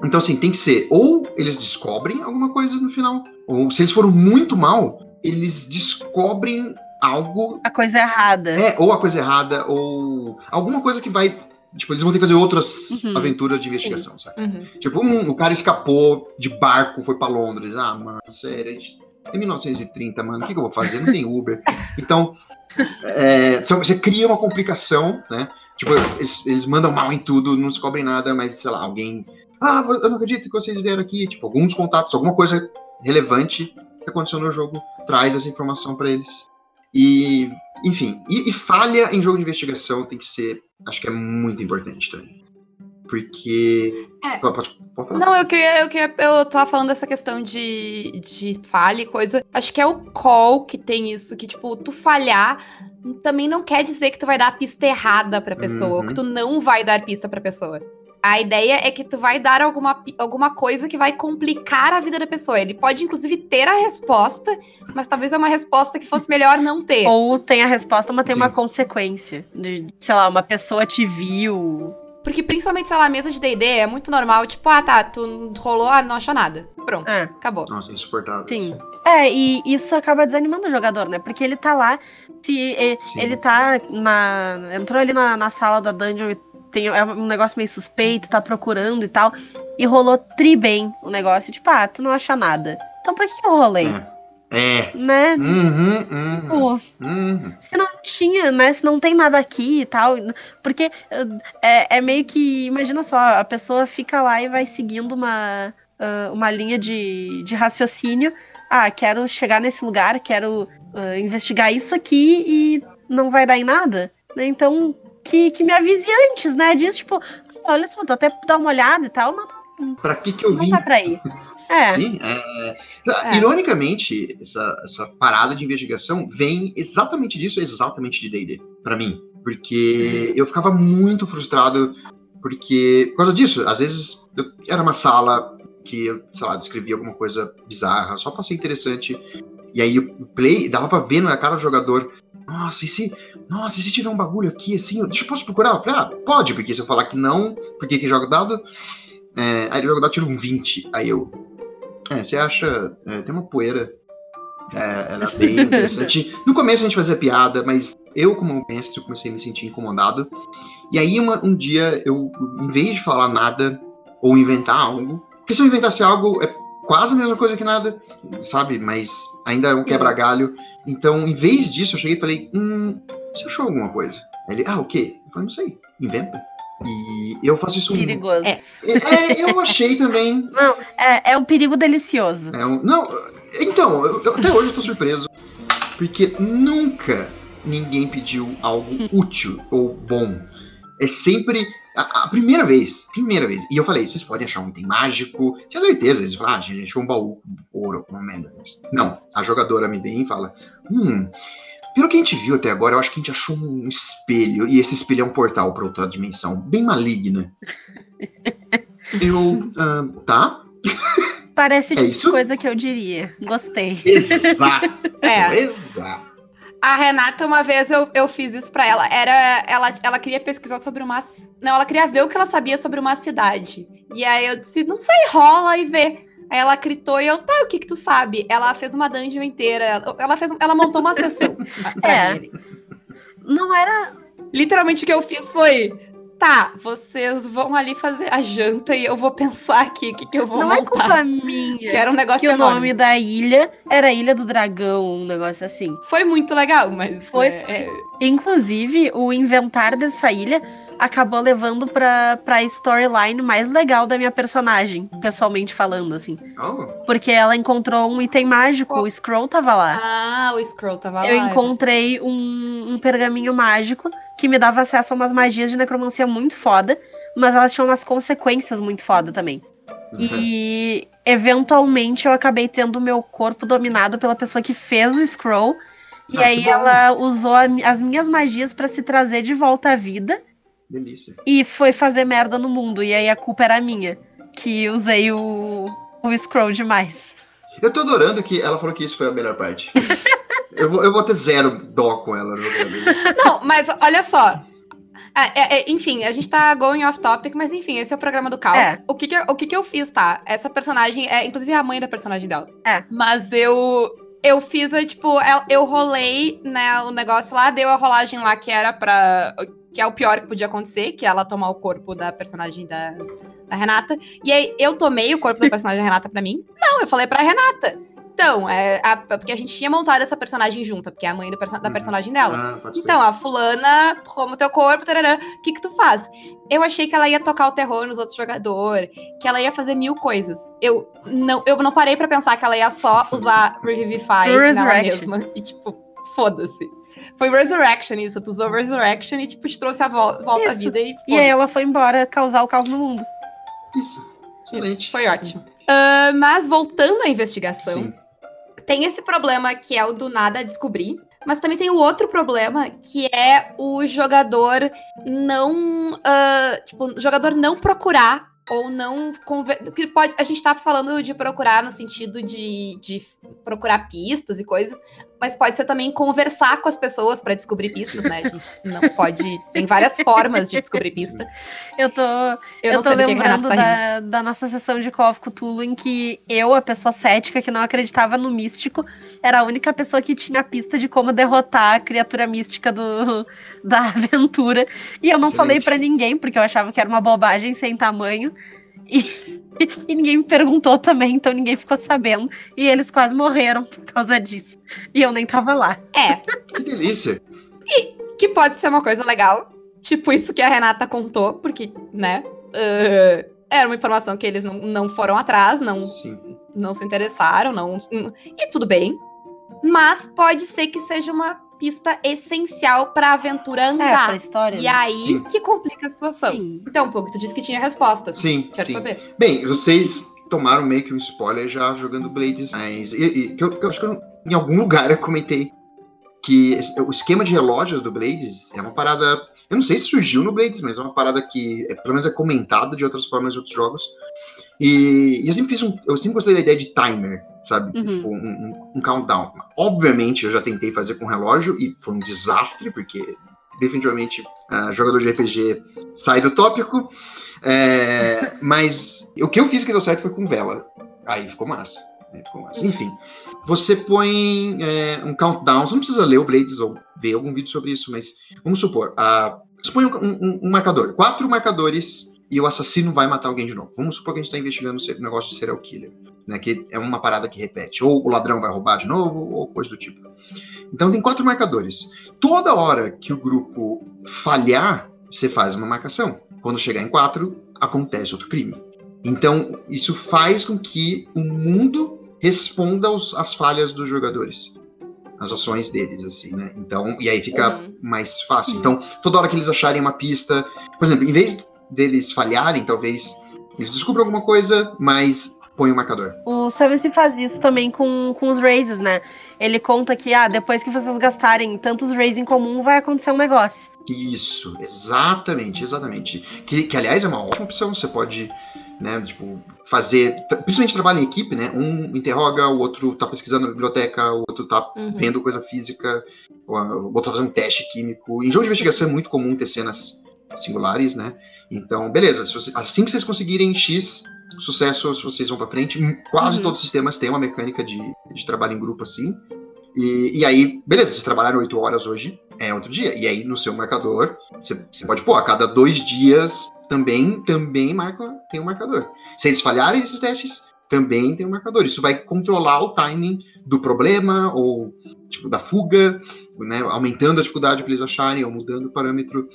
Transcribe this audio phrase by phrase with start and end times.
[0.05, 0.87] então, assim, tem que ser.
[0.91, 6.75] Ou eles descobrem alguma coisa no final, ou se eles foram muito mal, eles descobrem
[7.01, 8.51] algo A coisa errada.
[8.51, 11.37] é, ou a coisa errada, ou alguma coisa que vai.
[11.77, 13.17] Tipo, eles vão ter que fazer outras Uhum.
[13.17, 14.41] aventuras de investigação, sabe?
[14.43, 14.65] Uhum.
[14.81, 17.77] Tipo, um- o cara escapou de barco, foi pra Londres.
[17.77, 18.99] Ah, mano, sério, gente-
[19.33, 20.99] é 1930, mano, o que, que eu vou fazer?
[21.01, 21.63] Não tem Uber.
[21.99, 22.35] Então,
[23.05, 25.49] é, você cria uma complicação, né?
[25.77, 29.25] Tipo, eles, eles mandam mal em tudo, não descobrem nada, mas, sei lá, alguém.
[29.61, 31.27] Ah, eu não acredito que vocês vieram aqui.
[31.27, 32.71] Tipo, alguns contatos, alguma coisa
[33.03, 36.47] relevante que aconteceu no jogo traz essa informação pra eles.
[36.95, 37.49] E,
[37.85, 41.63] enfim, e, e falha em jogo de investigação tem que ser, acho que é muito
[41.63, 42.41] importante também.
[43.09, 44.09] Porque.
[44.25, 44.39] É.
[44.39, 45.19] Pode, pode falar.
[45.19, 46.15] Não, eu queria, eu queria.
[46.19, 49.45] Eu tava falando dessa questão de, de falha e coisa.
[49.53, 52.65] Acho que é o call que tem isso, que, tipo, tu falhar
[53.23, 56.07] também não quer dizer que tu vai dar a pista errada pra pessoa, ou Uhum.
[56.07, 57.81] que tu não vai dar pista pra pessoa.
[58.23, 62.19] A ideia é que tu vai dar alguma, alguma coisa que vai complicar a vida
[62.19, 62.61] da pessoa.
[62.61, 64.59] Ele pode, inclusive, ter a resposta,
[64.95, 67.07] mas talvez é uma resposta que fosse melhor não ter.
[67.07, 68.41] Ou tem a resposta, mas tem Sim.
[68.43, 69.47] uma consequência.
[69.55, 71.95] De, sei lá, uma pessoa te viu.
[72.23, 74.47] Porque, principalmente, sei lá, mesa de DD é muito normal.
[74.47, 76.69] Tipo, ah, tá, tu rolou, ah, não achou nada.
[76.85, 77.23] Pronto, É.
[77.23, 77.65] acabou.
[77.71, 78.45] Nossa, insuportável.
[78.47, 78.77] Sim.
[79.07, 81.19] É, e isso acaba desanimando o jogador, né?
[81.19, 81.99] Porque ele tá lá,
[82.43, 83.21] se e- Sim.
[83.23, 84.59] ele tá na.
[84.75, 86.39] Entrou ali na, na sala da dungeon e
[86.71, 89.33] tem é um negócio meio suspeito, tá procurando e tal.
[89.79, 91.53] E rolou tri bem o negócio.
[91.53, 92.79] Tipo, ah, tu não acha nada.
[93.01, 93.87] Então pra que eu rolei?
[93.87, 94.21] É.
[94.53, 94.91] É.
[94.97, 95.37] Né?
[95.37, 97.55] Uhum, uhum, Pô, uhum.
[97.61, 98.73] se não tinha, né?
[98.73, 100.17] Se não tem nada aqui e tal.
[100.61, 102.67] Porque uh, é, é meio que.
[102.67, 107.55] Imagina só, a pessoa fica lá e vai seguindo uma, uh, uma linha de, de
[107.55, 108.33] raciocínio.
[108.69, 113.65] Ah, quero chegar nesse lugar, quero uh, investigar isso aqui e não vai dar em
[113.65, 114.13] nada.
[114.37, 114.47] né?
[114.47, 114.97] Então,
[115.31, 116.75] que, que me avise antes, né?
[116.75, 117.21] Diz, tipo,
[117.65, 119.47] olha só, tô até dar uma olhada e tal, mas
[120.03, 120.71] Pra que que eu não vim?
[120.71, 121.21] tá pra ir.
[121.71, 121.93] É.
[121.93, 122.77] Sim, é...
[123.27, 123.37] É.
[123.37, 129.21] Ironicamente, essa, essa parada de investigação vem exatamente disso, exatamente de D&D, pra mim.
[129.45, 131.95] Porque eu ficava muito frustrado,
[132.43, 136.97] porque, por causa disso, às vezes eu, era uma sala que eu, sei lá, descrevia
[136.97, 139.17] alguma coisa bizarra, só pra ser interessante,
[139.75, 142.13] e aí o play, dava pra ver na cara do jogador,
[142.47, 143.13] nossa, e se,
[143.49, 145.71] nossa, e se tiver um bagulho aqui, assim, eu, deixa eu posso procurar?
[145.77, 148.61] Eu falei, ah, pode, porque se eu falar que não, porque que joga dado,
[149.37, 151.31] é, aí ele joga dado, tira um 20, aí eu,
[152.11, 152.97] é, você acha.
[153.07, 153.93] é, tem uma poeira.
[154.73, 156.33] É, ela é bem interessante.
[156.47, 160.29] No começo a gente fazia piada, mas eu, como mestre, comecei a me sentir incomodado.
[160.93, 163.81] E aí, uma- um dia, eu, em vez de falar nada
[164.21, 166.53] ou inventar algo, porque se eu inventasse algo, é
[166.91, 168.03] quase a mesma coisa que nada,
[168.41, 168.77] sabe?
[168.77, 169.13] Mas
[169.47, 170.53] ainda é um quebra-galho.
[170.85, 172.99] Então, em vez disso, eu cheguei e falei: Hum,
[173.33, 174.19] você achou alguma coisa?
[174.49, 175.15] Ele, ah, o quê?
[175.25, 176.43] Eu falei, não sei, inventa.
[176.85, 177.93] E eu faço isso.
[177.93, 178.45] Perigoso.
[178.45, 178.59] É.
[178.83, 180.49] É, eu achei também.
[180.51, 182.51] Não, é, é um perigo delicioso.
[182.53, 183.07] É um- não,
[183.61, 185.29] então, eu- eu- até hoje eu tô surpreso.
[185.97, 187.33] Porque nunca
[187.65, 190.41] ninguém pediu algo útil ou bom.
[191.01, 191.65] É sempre
[192.01, 193.07] a, a primeira vez.
[193.13, 193.63] Primeira vez.
[193.71, 195.57] E eu falei, vocês podem achar um item mágico.
[195.69, 196.23] Tinha certeza.
[196.23, 197.43] Eles falaram, ah, gente, achou um baú
[197.73, 198.53] com ouro, uma merda.
[198.93, 200.55] Não, a jogadora me vem e fala,
[200.91, 201.29] hum.
[201.95, 204.67] Pelo que a gente viu até agora, eu acho que a gente achou um espelho.
[204.69, 206.61] E esse espelho é um portal para outra dimensão.
[206.61, 207.53] Bem maligna.
[209.21, 209.73] Eu.
[209.77, 210.63] ah, tá?
[211.55, 213.35] Parece É tipo coisa que eu diria.
[213.41, 214.01] Gostei.
[214.05, 214.89] Exato.
[215.21, 215.61] É.
[215.61, 216.30] Exato.
[216.83, 219.07] A Renata, uma vez eu, eu fiz isso pra ela.
[219.13, 219.65] Era.
[219.67, 221.23] Ela, ela queria pesquisar sobre uma.
[221.61, 223.87] Não, ela queria ver o que ela sabia sobre uma cidade.
[224.15, 226.25] E aí eu disse, não sei, rola e vê.
[226.51, 228.47] Aí ela gritou e eu, tá, o que que tu sabe?
[228.49, 230.03] Ela fez uma dungeon inteira.
[230.19, 231.55] Ela, fez, ela montou uma sessão
[232.01, 232.37] pra É.
[232.37, 232.51] ele.
[233.45, 234.17] Não era.
[234.53, 235.93] Literalmente o que eu fiz foi.
[236.41, 240.39] Tá, vocês vão ali fazer a janta e eu vou pensar aqui o que, que
[240.39, 240.91] eu vou não é montar.
[240.91, 241.77] culpa minha.
[241.79, 242.75] que era um negócio que o enorme.
[242.75, 245.95] nome da ilha era Ilha do Dragão, um negócio assim.
[246.09, 247.23] Foi muito legal, mas.
[247.29, 247.75] Foi, é, foi.
[247.75, 247.89] é,
[248.23, 250.63] Inclusive, o inventar dessa ilha
[250.99, 256.39] acabou levando pra, pra storyline mais legal da minha personagem, pessoalmente falando, assim.
[256.59, 259.03] Oh, Porque ela encontrou um item mágico, Oh.
[259.03, 259.99] o Scroll tava lá.
[260.03, 261.51] Ah, o Scroll tava Eu lá.
[261.51, 266.55] encontrei um, um pergaminho mágico que me dava acesso a umas magias de necromancia muito
[266.57, 266.99] foda,
[267.37, 269.61] mas elas tinham umas consequências muito foda também.
[270.19, 275.77] E eventualmente eu acabei tendo o meu corpo dominado pela pessoa que fez o scroll.
[276.33, 279.97] E Ah, aí ela usou a as minhas magias pra se trazer de volta à
[279.97, 280.41] vida
[280.89, 281.35] delícia.
[281.47, 283.03] e foi fazer merda no mundo.
[283.03, 284.17] E aí a culpa era minha,
[284.57, 285.87] que usei o,
[286.23, 287.15] o scroll demais.
[287.83, 289.91] Eu tô adorando que ela falou que isso foi a melhor parte.
[290.73, 293.35] eu, vou, eu vou ter zero dó com ela jogando isso.
[293.45, 294.63] Não, mas olha só.
[295.35, 298.19] É, é, é, enfim, a gente tá going off topic, mas enfim, esse é o
[298.19, 298.77] programa do caos.
[298.79, 299.03] É.
[299.07, 300.43] O, que que, eu- o que que eu fiz, tá?
[300.47, 302.69] Essa personagem é, inclusive, a mãe da personagem dela.
[302.85, 303.05] É.
[303.11, 304.11] Mas eu.
[304.43, 308.71] Eu fiz, é, tipo, eu, rolei, né, o negócio lá, deu a rolagem lá que
[308.71, 309.55] era pra.
[309.93, 312.87] Que é o pior que podia acontecer, que é ela tomar o corpo da personagem
[312.87, 313.11] da,
[313.69, 314.17] da Renata.
[314.43, 316.65] E aí eu tomei o corpo da personagem da Renata pra mim?
[316.81, 317.99] Não, eu falei pra Renata.
[318.41, 321.51] Então, é, a- porque a gente tinha montado essa personagem junta, porque é a mãe
[321.59, 321.93] perso- da Uhum.
[321.93, 322.81] personagem dela.
[322.85, 322.91] Ah.
[322.97, 325.35] Então, a fulana toma o teu corpo, tarará.
[325.37, 326.29] O que que tu faz?
[326.71, 329.95] Eu achei que ela ia tocar o terror nos outros jogadores, que ela ia fazer
[329.95, 330.59] mil coisas.
[330.81, 335.47] Eu não, eu não parei pra pensar que ela ia só usar Revivify nela mesma.
[335.55, 335.97] E, tipo,
[336.35, 336.89] foda-se.
[337.37, 338.41] Foi Resurrection isso.
[338.41, 340.79] Tu usou Resurrection e, tipo, te trouxe a vol- volta à Isso.
[340.85, 343.23] vida e E aí ela foi embora causar o caos no mundo.
[343.97, 344.31] Isso.
[344.65, 345.11] Excelente.
[345.11, 345.65] Foi ótimo.
[345.89, 348.15] Ah, mas voltando à investigação, Sim.
[348.87, 351.21] Tem esse problema que é o do nada descobrir.
[351.47, 354.91] Mas também tem o outro problema, que é o jogador
[355.25, 356.19] não.
[356.23, 359.35] ah, tipo, jogador não procurar ou não.
[359.95, 363.21] Que pode, a gente tá falando de procurar no sentido de, de
[363.65, 364.99] procurar pistas e coisas,
[365.41, 368.43] mas pode ser também conversar com as pessoas pra descobrir pistas, né?
[368.45, 369.43] A gente não pode.
[369.73, 371.49] Tem várias formas de descobrir pista.
[371.99, 375.41] Eu tô, Eu, Eu, não tô lembrando tá da, da nossa sessão de Call of
[375.41, 379.05] Cthulhu em que eu, a pessoa cética que não acreditava no místico,
[379.43, 383.47] era a única pessoa que tinha a pista de como derrotar a criatura mística do,
[383.83, 384.87] da aventura.
[385.23, 385.57] E eu não Excelente.
[385.57, 388.53] falei pra ninguém, porque eu achava que era uma bobagem sem tamanho.
[389.09, 389.63] E,
[390.07, 392.49] e ninguém me perguntou também, então ninguém ficou sabendo.
[392.77, 394.79] E eles quase morreram por causa disso.
[395.15, 395.99] E eu nem tava lá.
[396.15, 396.37] É,
[396.75, 397.41] Que delícia.
[398.39, 399.73] que pode ser uma coisa legal.
[400.01, 402.43] Tipo isso que a Renata contou, porque, né?
[402.75, 406.39] ah, era uma informação que eles não, não foram atrás, não, Sim.
[406.75, 407.97] não se interessaram, não.
[408.11, 409.17] E tudo bem.
[409.83, 414.27] Mas pode ser que seja uma pista essencial pra aventura É, andar.
[414.27, 414.77] pra história.
[414.79, 414.89] e né?
[414.89, 415.45] aí Sim.
[415.45, 416.53] que complica a situação.
[416.53, 416.83] Sim.
[416.87, 418.37] Então, pouco, tu disse que tinha respostas.
[418.37, 418.93] Sim, Quero sim.
[418.93, 419.35] saber.
[419.39, 423.73] Bem, vocês tomaram meio que um spoiler já jogando Blades, mas e, e, que eu,
[423.81, 425.71] eu acho que eu- em algum lugar eu comentei
[426.43, 429.25] que esse- o esquema de relógios do Blades é uma parada.
[429.71, 432.27] Eu não sei se surgiu no Blades, mas é uma parada que é, pelo menos
[432.27, 434.03] é comentada de outras formas de outros jogos.
[434.81, 435.95] E, e eu sempre fiz um.
[436.07, 437.97] Eu sempre gostei da ideia de timer, sabe?
[437.99, 438.07] Uhum.
[438.07, 439.53] Tipo, um, um- countdown.
[439.77, 443.37] Obviamente eu já tentei fazer com relógio e foi um desastre, porque
[443.79, 445.83] definitivamente ah, jogador de RPG
[446.17, 447.11] sai do tópico.
[447.63, 450.87] É, mas o que eu fiz que deu certo foi com vela.
[451.27, 452.01] Aí ficou massa.
[452.33, 452.87] né, ficou massa.
[452.87, 453.11] Enfim,
[453.67, 455.87] você põe é, um countdown.
[455.87, 458.33] Você não precisa ler o Blades ou ver algum vídeo sobre isso, mas
[458.65, 459.13] vamos supor.
[459.17, 461.15] ah, você põe um, um- um marcador.
[461.15, 463.91] Quatro marcadores e o assassino vai matar alguém de novo.
[463.97, 466.13] Vamos supor que a gente está investigando o negócio de serial killer,
[466.47, 466.59] né?
[466.59, 468.03] Que é uma parada que repete.
[468.03, 470.29] Ou o ladrão vai roubar de novo, ou coisa do tipo.
[470.93, 472.11] Então tem quatro marcadores.
[472.41, 476.41] Toda hora que o grupo falhar, você faz uma marcação.
[476.63, 478.75] Quando chegar em quatro, acontece outro crime.
[479.23, 484.75] Então, isso faz com que o mundo responda aos, às falhas dos jogadores.
[485.39, 486.73] As ações deles, assim, né?
[486.77, 487.95] Então, e aí fica Uhum.
[488.03, 488.77] mais fácil.
[488.77, 490.65] Então, toda hora que eles acharem uma pista.
[490.99, 493.35] Por exemplo, em vez deles falharem, talvez
[493.79, 496.35] eles descubram alguma coisa, mas põe o marcador.
[496.45, 499.23] O Seventy faz isso também com, com os raises, né?
[499.59, 503.37] Ele conta que, ah, depois que vocês gastarem tantos raises em comum, vai acontecer um
[503.37, 503.91] negócio.
[504.09, 506.41] Isso, exatamente, exatamente.
[506.67, 507.95] Que, que aliás é uma ótima opção.
[507.95, 508.51] Você pode,
[509.01, 510.35] né, tipo, fazer.
[510.65, 511.71] Principalmente trabalho em equipe, né?
[511.71, 515.13] Um interroga, o outro tá pesquisando na biblioteca, o outro tá Uhum.
[515.15, 516.23] vendo coisa física,
[516.67, 516.75] o
[517.07, 518.43] outro tá fazendo um teste químico.
[518.43, 520.23] Em jogo de investigação é muito comum ter cenas
[520.57, 521.37] singulares, né?
[521.71, 522.45] Então, beleza.
[522.47, 524.25] você- assim que vocês conseguirem X
[524.59, 525.99] sucessos, vocês vão pra frente.
[526.31, 526.65] Quase Uhum.
[526.65, 527.99] todos os sistemas têm uma mecânica de,
[528.35, 529.35] de trabalho em grupo assim.
[529.97, 533.17] E, e aí, beleza, vocês trabalharam 8 horas hoje, é outro dia.
[533.19, 537.95] E aí, no seu marcador, você, você pode pôr, a cada dois dias também, também
[537.95, 539.07] marca, tem um marcador.
[539.39, 541.85] Se eles falharem esses testes, também tem um marcador.
[541.85, 544.93] Isso vai controlar o timing do problema, ou
[545.29, 546.21] tipo, da fuga,
[546.59, 546.81] né?
[546.81, 549.49] Aumentando a dificuldade que eles acharem, ou mudando o parâmetro.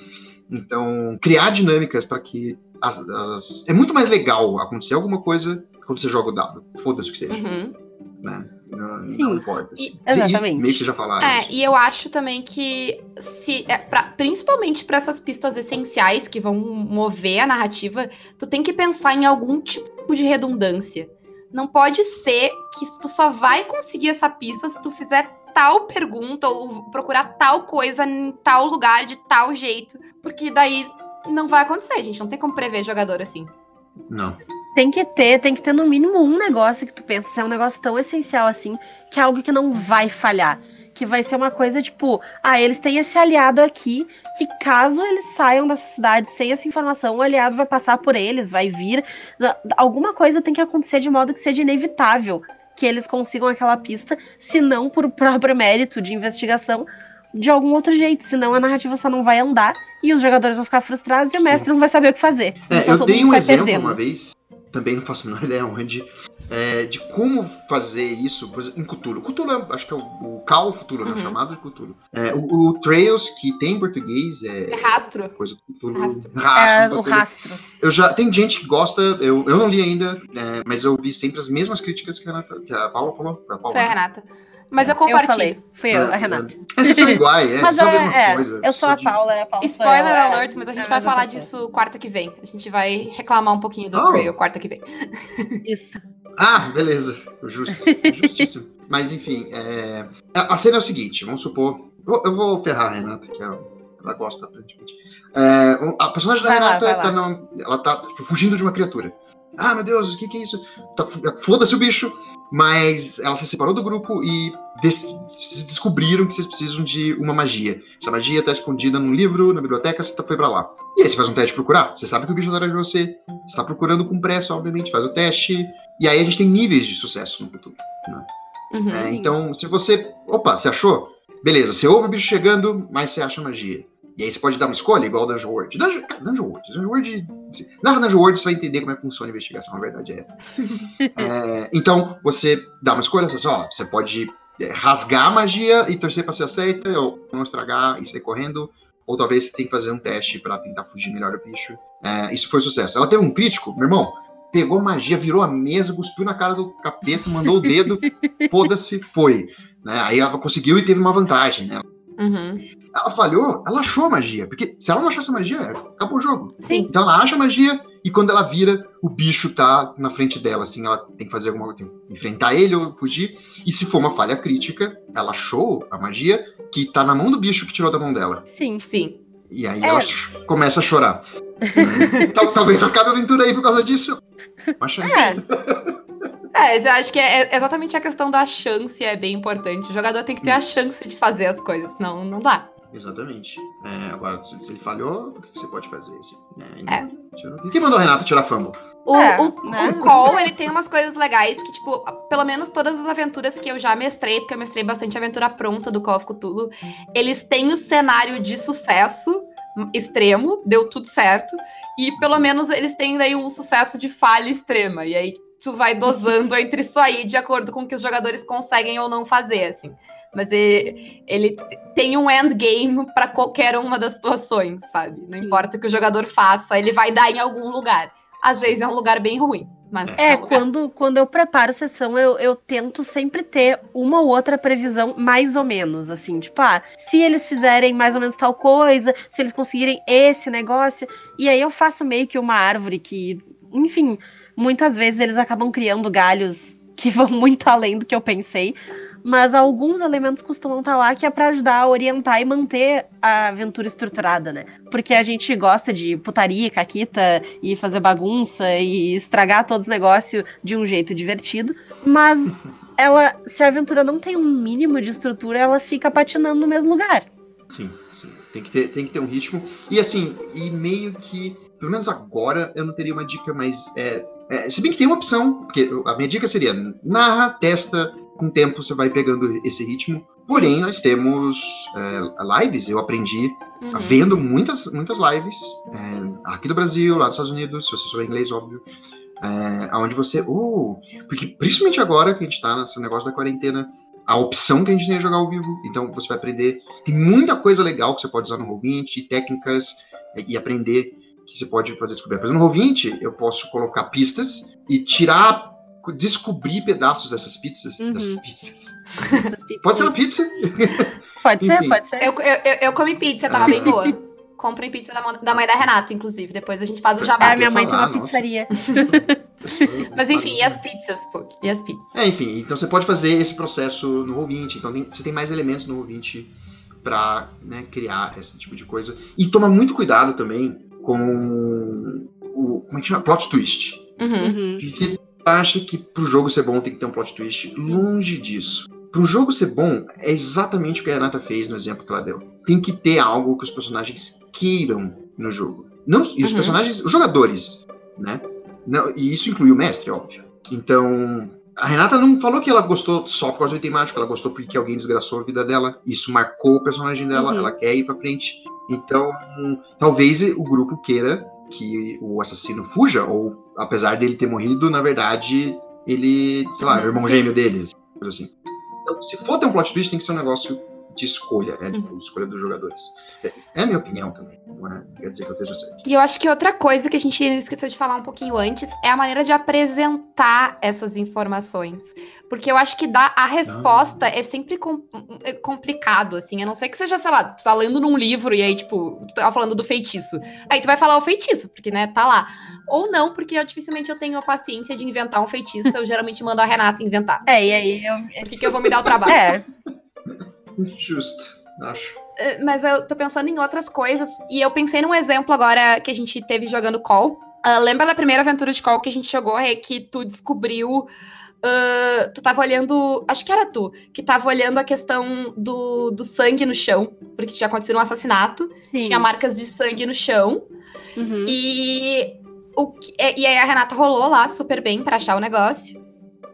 [0.49, 5.99] Então, criar dinâmicas para que as, as- É muito mais legal acontecer alguma coisa quando
[5.99, 6.63] você joga o dado.
[6.83, 7.73] Foda-se o que seja, Uhum.
[8.21, 8.43] né?
[8.71, 9.73] Não, não importa.
[9.73, 9.83] Assim.
[10.05, 10.55] E- exatamente.
[10.55, 11.25] E meio que você já falaram.
[11.27, 16.39] É, e eu acho também que se é, pra- principalmente para essas pistas essenciais que
[16.39, 21.09] vão mover a narrativa, tu tem que pensar em algum tipo de redundância.
[21.51, 26.49] Não pode ser que tu só vai conseguir essa pista se tu fizer tal pergunta
[26.49, 30.85] ou procurar tal coisa em tal lugar de tal jeito, porque daí
[31.25, 32.19] não vai acontecer, gente.
[32.19, 33.47] Não tem como prever jogador assim.
[34.09, 34.37] Não.
[34.75, 37.43] Tem que ter, tem que ter no mínimo um negócio que tu pensa, se é
[37.45, 38.77] um negócio tão essencial assim,
[39.09, 40.59] que é algo que não vai falhar.
[40.93, 44.05] Que vai ser uma coisa tipo, ah, eles têm esse aliado aqui,
[44.37, 48.51] que caso eles saiam dessa cidade sem essa informação, o aliado vai passar por eles,
[48.51, 49.03] vai vir.
[49.77, 52.41] Alguma coisa tem que acontecer de modo que seja inevitável
[52.75, 56.85] que eles consigam aquela pista, se não por próprio mérito de investigação,
[57.33, 58.23] de algum outro jeito.
[58.23, 61.39] Senão a narrativa só não vai andar e os jogadores vão ficar frustrados e o
[61.39, 61.45] Sim.
[61.45, 62.53] mestre não vai saber o que fazer.
[62.69, 63.81] É, Então eu dei um exemplo perdendo.
[63.83, 64.35] uma vez,
[64.71, 66.03] também não faço a menor ideia onde,
[66.49, 69.21] é, de como fazer isso por exemplo, em Cthulhu.
[69.21, 71.11] Cthulhu, é- acho que é o, o of Cthulhu, né?
[71.11, 71.17] Uhum.
[71.17, 71.95] Chamado de Cthulhu.
[72.13, 75.29] É, o, o Trails, que tem em português, é É rastro.
[75.29, 75.99] coisa do Cthulhu.
[75.99, 76.31] Rastro.
[76.39, 77.53] É, do o rastro.
[77.81, 81.11] Eu já, tem gente que gosta, eu, eu não li ainda, é, mas eu vi
[81.13, 83.43] sempre as mesmas críticas que a, Renata- que a Paula falou.
[83.45, 83.89] Foi a Paula, Foi a né?
[83.89, 84.23] Renata.
[84.71, 85.27] Mas eu Eu compartilho.
[85.31, 86.51] falei, fui eu, a É, Renata.
[86.77, 88.61] é, Esses são iguais, é, Mas são a é, mesma é, coisa.
[88.63, 90.21] eu sou a Paula, a Paula Spoiler eu, é.
[90.33, 91.41] alert, mas a gente É vai falar pessoa.
[91.41, 92.33] disso quarta que vem.
[92.41, 94.05] A gente vai reclamar um pouquinho do Oh.
[94.07, 94.81] Trail quarta que vem.
[95.65, 95.99] Isso.
[96.37, 97.17] Ah, beleza.
[97.43, 97.83] Justo.
[98.13, 98.65] Justíssimo.
[98.89, 101.89] Mas enfim, é, a, cena é o seguinte, vamos supor.
[102.07, 103.59] Eu, vou ferrar a Renata, que ela,
[104.03, 104.93] ela gosta aparentemente.
[105.33, 107.01] É, a personagem da Vai Renata vai lá.
[107.01, 109.11] tá na- ela tá tipo, fugindo de uma criatura.
[109.57, 110.59] Ah, meu Deus, o que, que é isso?
[110.95, 111.07] Tá,
[111.39, 112.11] Foda-se o bicho.
[112.51, 117.33] Mas ela se separou do grupo e des- vocês descobriram que vocês precisam de uma
[117.33, 117.81] magia.
[117.99, 120.69] Essa magia tá escondida num livro, na biblioteca, você tá- foi pra lá.
[120.95, 121.97] E aí você faz um teste de procurar.
[121.97, 123.15] Você sabe que o bicho tá atrás de você.
[123.47, 125.65] Você tá procurando com pressa, obviamente, faz o teste.
[125.99, 127.75] E aí a gente tem níveis de sucesso no futuro.
[128.73, 128.89] Uhum.
[128.89, 130.11] É, então, se você.
[130.27, 131.09] Opa, você achou?
[131.43, 133.85] Beleza, você ouve o bicho chegando, mas você acha magia.
[134.17, 135.77] E aí você pode dar uma escolha, igual o Dungeon World.
[135.77, 136.67] Dungeon, cara, Dungeon World.
[136.69, 137.27] Dungeon World.
[137.83, 140.19] Na Dungeon World você vai entender como é que funciona a investigação, a verdade é
[140.21, 140.37] essa.
[141.17, 145.97] É, então, você dá uma escolha, você, ó, você pode é, rasgar a magia e
[145.97, 148.71] torcer pra ser aceita, ou não estragar e sair correndo.
[149.07, 151.77] Ou talvez você tenha que fazer um teste pra tentar fugir melhor do bicho.
[152.03, 152.97] É, isso foi um sucesso.
[152.97, 154.13] Ela teve um crítico, meu irmão.
[154.51, 157.99] Pegou magia, virou a mesa, cuspiu na cara do capeta, mandou o dedo,
[158.49, 159.47] foda-se, foi.
[159.83, 159.99] Né?
[159.99, 161.81] Aí ela conseguiu e teve uma vantagem, né?
[162.17, 162.74] Uhum.
[162.95, 164.47] Ela falhou, ela achou a magia.
[164.47, 166.55] Porque se ela não achasse a magia, acabou o jogo.
[166.59, 166.85] Sim.
[166.89, 170.63] Então ela acha a magia e quando ela vira, o bicho tá na frente dela,
[170.63, 173.37] assim, ela tem que fazer alguma coisa, enfrentar ele ou fugir.
[173.65, 177.39] E se for uma falha crítica, ela achou a magia que tá na mão do
[177.39, 178.43] bicho que tirou da mão dela.
[178.45, 178.79] Sim.
[178.79, 179.19] Sim.
[179.51, 179.87] E aí É.
[179.87, 179.99] ela
[180.47, 181.23] começa a chorar.
[182.33, 184.17] Tal- Talvez acabe a aventura aí por causa disso.
[184.79, 185.11] Uma chance.
[185.13, 185.35] É,
[186.57, 189.89] É, eu acho que é é exatamente a questão da chance é bem importante.
[189.89, 192.69] O jogador tem que ter a chance de fazer as coisas, senão não dá.
[192.95, 193.59] Exatamente.
[193.83, 196.17] É, agora, se, se ele falhou, o que você pode fazer?
[196.17, 196.67] Assim, né?
[196.87, 197.35] É.
[197.37, 198.71] Tirou- Quem mandou a Renata tirar fumble?
[199.05, 199.89] O, É, o, né?
[199.89, 203.69] o Call, ele tem umas coisas legais que, tipo, pelo menos todas as aventuras que
[203.69, 206.69] eu já mestrei, porque eu mestrei bastante aventura pronta do Call of Cthulhu,
[207.13, 209.43] eles têm o cenário de sucesso,
[209.93, 211.55] extremo, deu tudo certo,
[211.99, 215.05] e pelo menos eles têm daí um sucesso de falha extrema.
[215.05, 218.43] E aí tu vai dosando entre isso aí de acordo com o que os jogadores
[218.43, 219.93] conseguem ou não fazer, assim.
[220.35, 221.55] Mas ele, ele
[221.95, 225.17] tem um endgame para qualquer uma das situações, sabe?
[225.29, 228.13] Não importa o que o jogador faça, ele vai dar em algum lugar.
[228.43, 229.67] Às vezes é um lugar bem ruim.
[229.91, 230.59] Mas É, um lugar.
[230.59, 235.55] quando, quando eu preparo sessão, eu, eu tento sempre ter uma ou outra previsão, mais
[235.55, 239.53] ou menos, assim, tipo, ah, se eles fizerem mais ou menos tal coisa, se eles
[239.53, 241.07] conseguirem esse negócio,
[241.39, 243.39] e aí eu faço meio que uma árvore que,
[243.71, 244.17] enfim,
[244.55, 248.75] muitas vezes eles acabam criando galhos que vão muito além do que eu pensei,
[249.25, 253.47] mas alguns elementos costumam estar lá que é pra ajudar a orientar e manter a
[253.47, 254.65] aventura estruturada, né?
[254.91, 260.43] Porque a gente gosta de putaria, caquita e fazer bagunça e estragar todos os negócios
[260.63, 262.39] de um jeito divertido, mas
[262.95, 266.91] ela, se a aventura não tem um mínimo de estrutura, ela fica patinando no mesmo
[266.91, 267.23] lugar.
[267.69, 268.29] Sim, sim.
[268.53, 269.59] Tem que, ter, tem que ter um ritmo.
[269.89, 273.91] E assim, e meio que, pelo menos agora, eu não teria uma dica mais.
[273.97, 278.13] É, é, se bem que tem uma opção, porque a minha dica seria narra, testa,
[278.37, 280.25] com o tempo você vai pegando esse ritmo.
[280.47, 281.57] Porém, nós temos
[281.95, 282.21] é,
[282.61, 283.49] lives, eu aprendi
[283.81, 283.99] Uhum.
[283.99, 285.57] vendo muitas, muitas lives
[285.91, 288.81] é, aqui do Brasil, lá dos Estados Unidos, se você souber inglês, óbvio.
[289.43, 290.41] É, onde você.
[290.47, 290.95] Oh,
[291.27, 293.87] porque principalmente agora que a gente tá nesse negócio da quarentena,
[294.25, 295.67] a opção que a gente tem é jogar ao vivo.
[295.85, 296.79] Então você vai aprender.
[297.03, 299.93] Tem muita coisa legal que você pode usar no Roll20, técnicas
[300.35, 301.11] é, e aprender
[301.45, 302.47] que você pode fazer descoberta.
[302.47, 305.74] Por exemplo, no Roll20, eu posso colocar pistas e tirar.
[306.13, 307.99] Descobrir pedaços dessas pizzas.
[307.99, 308.13] Uhum.
[308.13, 308.95] Dessas pizzas.
[309.81, 310.49] Pode ser uma pizza?
[311.41, 312.23] Pode ser, pode ser.
[312.23, 314.25] Eu, eu, eu, comi pizza, tava Ah, bem boa.
[314.57, 316.51] Comprem pizza da, da mãe da Renata, inclusive.
[316.53, 317.55] Depois a gente faz o Ah, jabá.
[317.55, 318.23] minha mãe tem uma falar, nossa.
[318.25, 318.67] pizzaria.
[320.15, 321.47] Mas enfim, e as pizzas, pô?
[321.61, 322.15] E as pizzas?
[322.15, 325.51] É, enfim, então você pode fazer esse processo no Roll20, então tem- você tem mais
[325.51, 326.45] elementos no Roll20
[327.03, 327.49] para
[327.91, 329.15] criar esse tipo de coisa.
[329.37, 332.81] E toma muito cuidado também com o.
[332.87, 333.21] Como é que chama?
[333.21, 333.99] Plot twist.
[334.19, 334.45] Uhum.
[334.45, 334.77] Uhum.
[334.79, 337.73] Porque acha que pro jogo ser bom tem que ter um plot twist.
[337.77, 338.87] Longe disso.
[339.11, 342.21] Pro jogo ser bom, é exatamente o que a Renata fez no exemplo que ela
[342.21, 342.41] deu.
[342.65, 345.85] Tem que ter algo que os personagens queiram no jogo.
[346.05, 346.55] Não, e os Uhum.
[346.55, 347.85] personagens, os jogadores,
[348.17, 348.41] né?
[348.85, 350.43] Não, e isso inclui o mestre, óbvio.
[350.71, 354.27] Então, a Renata não falou que ela gostou só por causa do item mágico, ela
[354.27, 355.99] gostou porque alguém desgraçou a vida dela.
[356.05, 357.57] Isso marcou o personagem dela, Uhum.
[357.59, 358.51] ela quer ir pra frente.
[358.89, 359.31] Então,
[359.97, 365.77] talvez o grupo queira que o assassino fuja, ou apesar dele ter morrido, na verdade,
[366.05, 367.29] ele, sei lá, é o irmão Sim.
[367.29, 368.49] gêmeo deles, assim.
[369.01, 370.79] Então, se for ter um plot twist, tem que ser um negócio
[371.15, 371.91] de escolha, né?
[371.91, 373.01] Tipo, escolha dos jogadores.
[373.43, 375.03] É, é a minha opinião também, não é?
[375.19, 376.03] Quer dizer que eu esteja certo.
[376.05, 378.89] E eu acho que outra coisa que a gente esqueceu de falar um pouquinho antes
[379.03, 382.01] é a maneira de apresentar essas informações.
[382.49, 385.03] Porque eu acho que dar a resposta é sempre com-
[385.43, 386.61] é complicado, assim.
[386.61, 389.19] A não ser que seja, sei lá, tu tá lendo num livro e aí, tipo,
[389.27, 390.37] tu tá falando do feitiço.
[390.69, 392.47] Aí tu vai falar o feitiço, porque, né, tá lá.
[392.87, 395.95] Ou não, porque eu, dificilmente eu tenho a paciência de inventar um feitiço.
[395.95, 397.41] Eu geralmente mando a Renata inventar.
[397.47, 398.15] É, e aí eu.
[398.41, 399.31] Por que, que eu vou me dar o trabalho?
[399.33, 399.65] É,
[400.97, 401.43] Justo,
[401.83, 402.15] acho.
[402.37, 404.29] Eh, Mas eu tô pensando em outras coisas.
[404.49, 407.39] E eu pensei num exemplo agora que a gente teve jogando Call.
[407.63, 411.07] Ah, lembra da primeira aventura de Call que a gente jogou, Rê, que tu descobriu.
[411.63, 413.23] ah, tu tava olhando.
[413.27, 417.05] Acho que era tu, que tava olhando a questão do, do sangue no chão.
[417.35, 418.99] Porque tinha acontecido um assassinato, sim.
[419.01, 420.63] tinha marcas de sangue no chão.
[421.17, 421.45] Uhum.
[421.47, 422.33] E,
[422.75, 426.03] o que- é, e aí a Renata rolou lá super bem pra achar o negócio.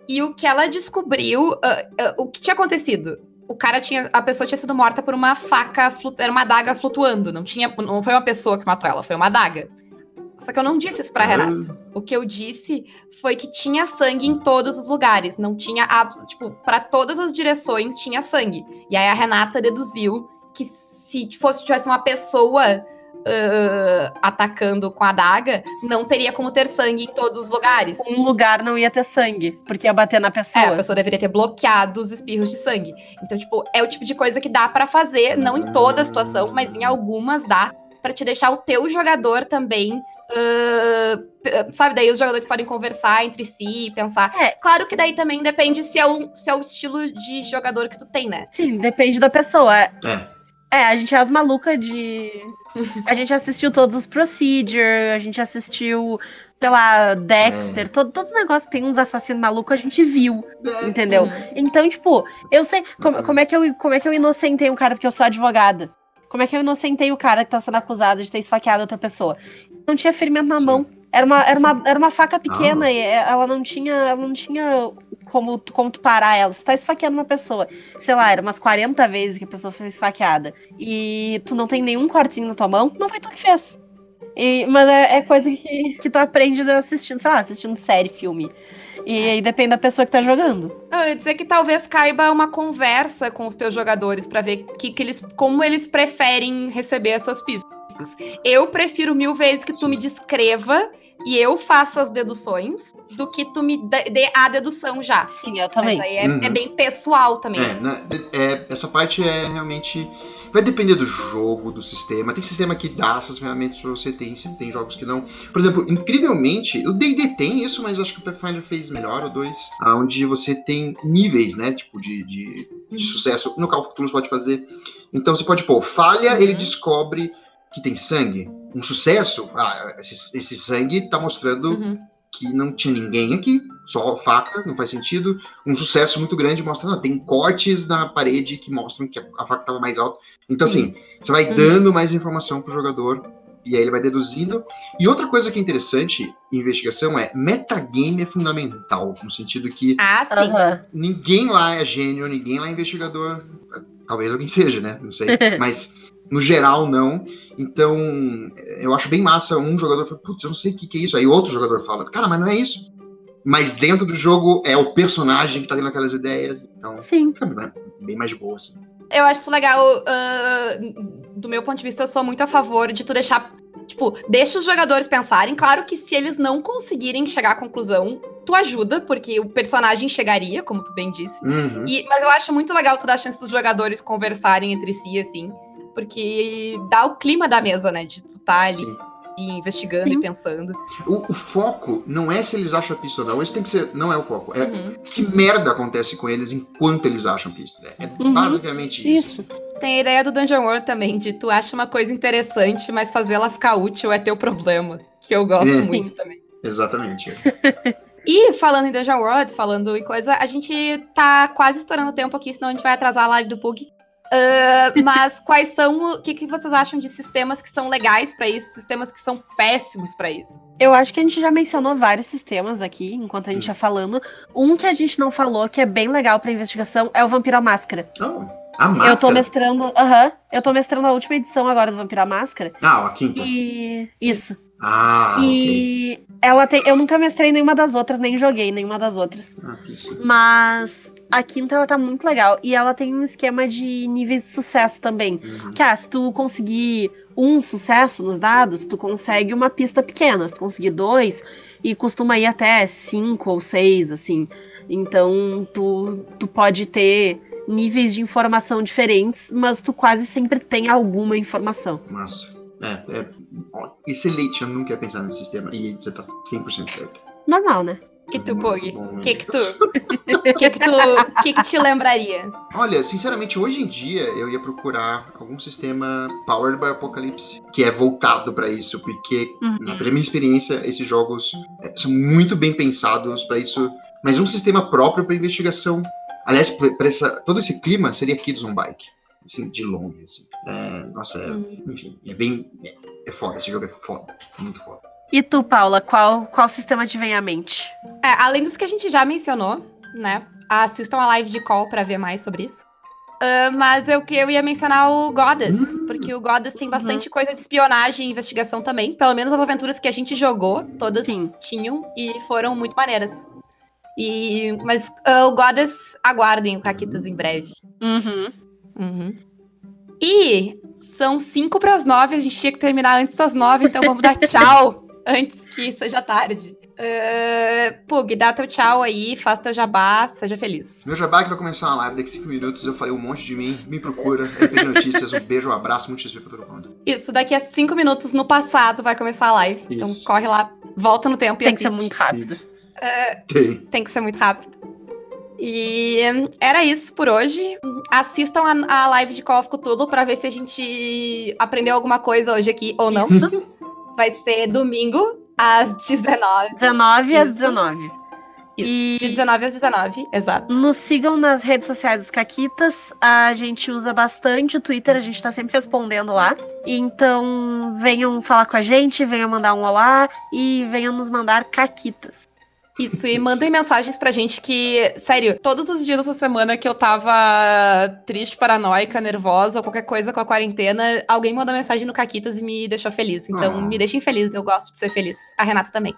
[0.08, 3.18] E o que ela descobriu, ah, ah, o que tinha acontecido?
[3.52, 7.34] O cara tinha, a pessoa tinha sido morta por uma faca, era uma adaga flutuando.
[7.34, 9.70] Não tinha, não foi uma pessoa que matou ela, foi uma adaga.
[10.38, 11.78] Só que eu não disse isso pra Renata.
[11.94, 12.86] O que eu disse
[13.20, 15.38] foi que tinha sangue em todos os lugares.
[15.38, 15.86] Não tinha,
[16.26, 18.64] tipo, para todas as direções tinha sangue.
[18.90, 22.86] E aí a Renata deduziu que se fosse tivesse uma pessoa
[23.26, 28.00] ah, atacando com a adaga, não teria como ter sangue em todos os lugares.
[28.08, 30.66] Um lugar não ia ter sangue, porque ia bater na pessoa.
[30.66, 32.94] É, a pessoa deveria ter bloqueado os espirros de sangue.
[33.24, 36.06] Então, tipo, é o tipo de coisa que dá pra fazer, não em toda a
[36.06, 40.02] situação, mas em algumas dá, pra te deixar o teu jogador também.
[41.44, 44.32] p- sabe, daí os jogadores podem conversar entre si e pensar.
[44.40, 44.52] É.
[44.62, 47.98] Claro que daí também depende se é, o, se é o estilo de jogador que
[47.98, 48.48] tu tem, né?
[48.52, 49.76] Sim, depende da pessoa.
[49.78, 49.92] É.
[50.72, 52.32] É, a gente é as malucas de.
[53.06, 56.18] A gente assistiu todos os Procedure, a gente assistiu,
[56.58, 60.42] sei lá, Dexter, todo, todos os negócios que tem uns assassinos malucos, a gente viu,
[60.88, 61.28] entendeu?
[61.58, 62.86] Então, tipo, eu sei.
[63.02, 65.26] Como, como, é que eu, como é que eu inocentei um cara porque eu sou
[65.26, 65.94] advogada?
[66.30, 68.98] Como é que eu inocentei o cara que tá sendo acusado de ter esfaqueado outra
[68.98, 69.36] pessoa?
[69.86, 70.66] Não tinha ferimento na Sim.
[70.66, 70.86] mão.
[71.14, 72.92] Era uma, era uma, era uma faca pequena Ah.
[72.92, 74.92] e é, ela não tinha, ela não tinha
[75.26, 76.54] como, tu- como tu parar ela.
[76.54, 77.68] Você tá esfaqueando uma pessoa.
[78.00, 80.54] Sei lá, era umas 40 vezes que a pessoa foi esfaqueada.
[80.80, 83.78] E tu não tem nenhum cortezinho na tua mão, não foi tu que fez.
[84.38, 88.50] E, mas é, é coisa que, que tu aprende assistindo, sei lá, assistindo série, filme.
[89.06, 90.72] E aí depende da pessoa que tá jogando.
[90.92, 94.92] Eu ia dizer que talvez caiba uma conversa com os teus jogadores pra ver que,
[94.92, 97.70] que eles, como eles preferem receber essas pistas.
[98.44, 100.90] Eu prefiro mil vezes que tu me descreva
[101.26, 105.28] e eu faça as deduções do que tu me dê a dedução já.
[105.28, 105.98] Sim, eu também.
[105.98, 106.40] Mas aí é, Uhum.
[106.42, 107.60] é bem pessoal também.
[107.62, 110.08] É, né, é, essa parte é realmente.
[110.54, 112.34] Vai depender do jogo, do sistema.
[112.34, 115.22] Tem sistema que dá essas ferramentas pra você, tem, tem jogos que não.
[115.54, 119.30] Por exemplo, incrivelmente, o DD tem isso, mas acho que o Pathfinder fez melhor, o
[119.30, 119.56] 2.
[119.98, 121.72] Onde você tem níveis, né?
[121.74, 123.54] Tipo, de, de, de sucesso.
[123.58, 124.68] No Call of Cthulhu você pode fazer.
[125.14, 126.42] Então você pode pôr falha, Uhum.
[126.42, 127.32] ele descobre
[127.74, 128.50] que tem sangue.
[128.76, 131.98] Um sucesso, ah, esse, esse sangue tá mostrando Uhum.
[132.32, 135.38] que não tinha ninguém aqui, só faca, não faz sentido.
[135.66, 139.46] Um sucesso muito grande mostra, não, tem cortes na parede que mostram que a a
[139.46, 140.18] faca estava mais alta.
[140.50, 141.56] Então, assim, você vai Uhum.
[141.56, 143.26] dando mais informação pro jogador
[143.66, 144.64] e aí ele vai deduzindo.
[145.00, 149.96] E outra coisa que é interessante em investigação é metagame é fundamental, no sentido que
[150.00, 150.50] Ah, sim.
[150.50, 150.82] Aham.
[150.94, 153.44] ninguém lá é gênio, ninguém lá é investigador.
[154.08, 154.98] Talvez alguém seja, né?
[155.02, 155.28] Não sei.
[155.60, 155.94] Mas
[156.32, 157.26] no geral, não.
[157.58, 157.98] Então,
[158.80, 161.02] eu acho bem massa um jogador fala, putz, eu não sei o que, que é
[161.02, 161.18] isso.
[161.18, 162.90] Aí outro jogador fala, cara, mas não é isso.
[163.44, 166.70] Mas dentro do jogo é o personagem que tá tendo aquelas ideias.
[166.78, 167.34] Então, Sim.
[167.34, 168.76] fica bem- bem mais de boa, assim.
[169.12, 170.04] Eu acho isso legal.
[170.08, 170.78] ah,
[171.36, 173.52] do meu ponto de vista, eu sou muito a favor de tu deixar.
[173.88, 175.54] Tipo, deixa os jogadores pensarem.
[175.56, 180.64] Claro que se eles não conseguirem chegar à conclusão, tu ajuda, porque o personagem chegaria,
[180.64, 181.44] como tu bem disse.
[181.44, 181.84] Uhum.
[181.86, 185.20] E- mas eu acho muito legal tu dar a chance dos jogadores conversarem entre si,
[185.20, 185.52] assim.
[185.94, 188.06] Porque dá o clima da mesa, né?
[188.06, 188.98] De tu tá ali Sim.
[189.58, 190.16] investigando Sim.
[190.18, 190.74] e pensando.
[191.08, 193.42] O, o foco não é se eles acham a pista ou não.
[193.42, 193.90] Esse tem que ser.
[193.94, 194.56] Não é o foco.
[194.58, 194.94] É Uhum.
[195.04, 197.82] que merda acontece com eles enquanto eles acham a pista.
[198.00, 198.34] É, é Uhum.
[198.34, 199.42] basicamente isso.
[199.42, 199.46] Isso.
[199.80, 203.34] Tem a ideia do Dungeon World também, de tu acha uma coisa interessante, mas fazer
[203.34, 205.00] ela ficar útil é teu problema.
[205.20, 205.82] Que eu gosto É.
[205.82, 206.40] muito também.
[206.64, 207.32] Exatamente.
[208.24, 210.72] E falando em Dungeon World, falando em coisa, a gente
[211.16, 213.88] tá quase estourando o tempo aqui, senão a gente vai atrasar a live do Pug.
[214.32, 216.14] Ah, mas quais são.
[216.14, 219.44] O que, que vocês acham de sistemas que são legais pra isso, sistemas que são
[219.58, 220.60] péssimos pra isso?
[220.80, 224.22] Eu acho que a gente já mencionou vários sistemas aqui, enquanto a gente ia falando.
[224.56, 227.58] Um que a gente não falou, que é bem legal pra investigação, é o Vampiro
[227.58, 228.10] à Máscara.
[228.78, 229.12] A máscara.
[229.12, 229.92] Eu tô mestrando.
[229.96, 230.32] Aham.
[230.52, 232.72] eu tô mestrando a última edição agora do Vampiro à Máscara.
[232.82, 233.42] Ah, a quinta.
[233.46, 234.10] E.
[234.20, 234.56] Isso.
[234.82, 235.46] Ah, ok.
[235.46, 236.82] e ela tem.
[236.86, 239.56] Eu nunca mestrei nenhuma das outras, nem joguei nenhuma das outras.
[239.64, 240.18] Ah, isso.
[240.26, 242.60] Mas a quinta ela tá muito legal.
[242.62, 245.40] E ela tem um esquema de níveis de sucesso também.
[245.44, 245.72] Uhum.
[245.72, 250.48] Que ah, se tu conseguir um sucesso nos dados, tu consegue uma pista pequena.
[250.48, 251.42] Se tu conseguir dois,
[251.84, 254.48] e costuma ir até cinco ou seis, assim.
[254.90, 261.38] Então tu, tu pode ter níveis de informação diferentes, mas tu quase sempre tem alguma
[261.38, 262.00] informação.
[262.10, 262.60] Massa.
[262.82, 263.30] É, é
[264.08, 265.70] excelente, eu nunca ia pensar nesse sistema.
[265.74, 267.22] E você tá 100% certo.
[267.48, 268.00] Normal, né?
[268.34, 269.58] E tu, bom, O que que tu.
[270.58, 270.92] Que que tu.
[271.44, 272.50] que que te lembraria?
[272.74, 277.92] Olha, sinceramente, hoje em dia eu ia procurar algum sistema Powered by Apocalypse que é
[277.92, 279.78] voltado pra isso, porque, Uhum.
[279.82, 283.92] na minha experiência, esses jogos é, são muito bem pensados pra isso.
[284.24, 286.02] Mas um sistema próprio pra investigação.
[286.46, 289.06] Aliás, pra, essa, todo esse clima seria Kids on Bike.
[289.44, 290.44] Assim, de longe, assim.
[290.68, 291.84] É, nossa, é, Hum.
[291.88, 292.72] enfim, é bem.
[292.86, 292.94] É,
[293.28, 294.38] é foda, esse jogo é foda.
[294.60, 295.02] Muito foda.
[295.32, 297.90] E tu, Paula, qual, qual sistema te vem à mente?
[298.24, 300.46] É, além dos que a gente já mencionou, né?
[300.70, 302.86] Assistam a live de call pra ver mais sobre isso.
[303.42, 306.06] Ah, mas eu que eu ia mencionar o Goddess, Hum.
[306.06, 309.14] porque o Goddess tem bastante coisa de espionagem e investigação também.
[309.14, 311.52] Pelo menos as aventuras que a gente jogou, todas Sim.
[311.60, 313.32] tinham e foram muito maneiras.
[314.18, 317.72] E, mas ah, o Goddess, aguardem o Caquitas em breve.
[318.00, 318.52] Uhum.
[319.00, 319.38] Uhum.
[320.22, 320.78] E
[321.18, 324.22] são 5 para as 9, a gente tinha que terminar antes das 9, então vamos
[324.22, 326.78] dar tchau antes que seja tarde.
[326.92, 331.02] Uh, Pug, dá teu tchau aí, faz teu jabá, seja feliz.
[331.04, 332.86] Meu jabá que vai começar uma live daqui a 5 minutos.
[332.86, 333.78] Eu falei um monte de mim.
[333.88, 334.46] Me procura.
[334.46, 335.34] RPG Notícias.
[335.34, 336.10] Um beijo, um abraço.
[336.10, 336.96] Muito XP pra todo mundo.
[337.06, 339.82] Isso, daqui a 5 minutos no passado vai começar a live.
[339.90, 340.24] Então Isso.
[340.24, 342.56] corre lá, volta no tempo e Tem que ser muito rápido.
[343.48, 343.78] Tem.
[343.78, 344.78] Tem que ser muito rápido.
[345.58, 346.20] E
[346.60, 347.78] era isso por hoje.
[348.12, 352.20] Assistam a, a live de Call of Cthulhu pra ver se a gente aprendeu alguma
[352.20, 353.28] coisa hoje aqui ou não.
[354.16, 356.76] Vai ser domingo, às 19.
[356.76, 357.58] 19 às Isso.
[357.60, 358.22] 19.
[358.78, 360.74] Isso, E- De 19 às 19, exato.
[360.76, 363.14] Nos sigam nas redes sociais dos Caquitas.
[363.20, 366.56] A gente usa bastante o Twitter, a gente tá sempre respondendo lá.
[366.88, 372.34] Então, venham falar com a gente, venham mandar um olá e venham nos mandar Caquitas.
[373.00, 376.94] Isso, e mandem mensagens pra gente que, sério, todos os dias dessa semana que eu
[376.94, 377.32] tava
[378.28, 382.64] triste, paranoica, nervosa, ou qualquer coisa com a quarentena, alguém mandou mensagem no Caquitas e
[382.64, 383.50] me deixou feliz.
[383.50, 383.82] Então, Ah.
[383.82, 385.38] me deixem feliz, eu gosto de ser feliz.
[385.58, 386.14] A Renata também.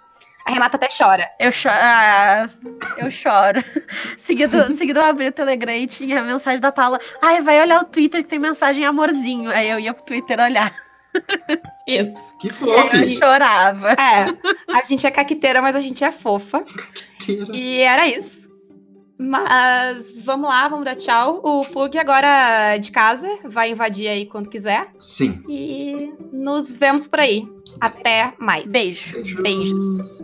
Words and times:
A 0.46 0.52
Renata 0.52 0.76
até 0.76 0.88
chora. 0.90 1.26
Eu 1.40 1.52
choro. 1.54 1.76
Ah, 1.78 2.50
eu 2.98 3.10
choro. 3.10 3.64
seguido, 4.26 4.76
seguido 4.78 5.00
eu 5.00 5.06
abri 5.06 5.28
o 5.28 5.32
Telegram 5.32 5.74
e 5.74 5.88
tinha 5.88 6.20
a 6.20 6.24
mensagem 6.24 6.60
da 6.60 6.72
Paula. 6.72 7.00
Ai, 7.22 7.40
vai 7.42 7.62
olhar 7.62 7.82
o 7.82 7.86
Twitter 7.86 8.22
que 8.24 8.30
tem 8.30 8.40
mensagem 8.40 8.84
amorzinho. 8.84 9.50
Aí 9.52 9.70
eu 9.70 9.80
ia 9.80 9.94
pro 9.94 10.04
Twitter 10.04 10.38
olhar. 10.42 10.74
Isso. 11.88 12.38
Que 12.40 12.50
fofo! 12.50 12.96
eu 12.96 13.08
chorava. 13.14 13.92
É, 13.92 14.74
a 14.74 14.84
gente 14.84 15.06
é 15.06 15.12
caquiteira, 15.12 15.62
mas 15.62 15.76
a 15.76 15.80
gente 15.80 16.04
é 16.04 16.12
fofa. 16.12 16.64
E 17.54 17.80
era 17.80 18.08
isso. 18.08 18.44
Mas 19.18 20.22
vamos 20.24 20.50
lá, 20.50 20.68
vamos 20.68 20.86
dar 20.86 20.96
tchau. 20.96 21.40
O 21.44 21.66
Pug 21.66 21.98
agora 21.98 22.78
de 22.78 22.92
casa 22.92 23.28
vai 23.46 23.72
invadir 23.72 24.08
aí 24.08 24.26
quando 24.26 24.50
quiser. 24.50 24.88
Sim. 25.00 25.42
E 25.48 26.12
nos 26.32 26.76
vemos 26.76 27.08
por 27.08 27.20
aí. 27.20 27.48
Até 27.80 28.34
mais. 28.40 28.66
Beijo. 28.66 29.14
Beijo. 29.14 29.42
Beijos. 29.42 30.24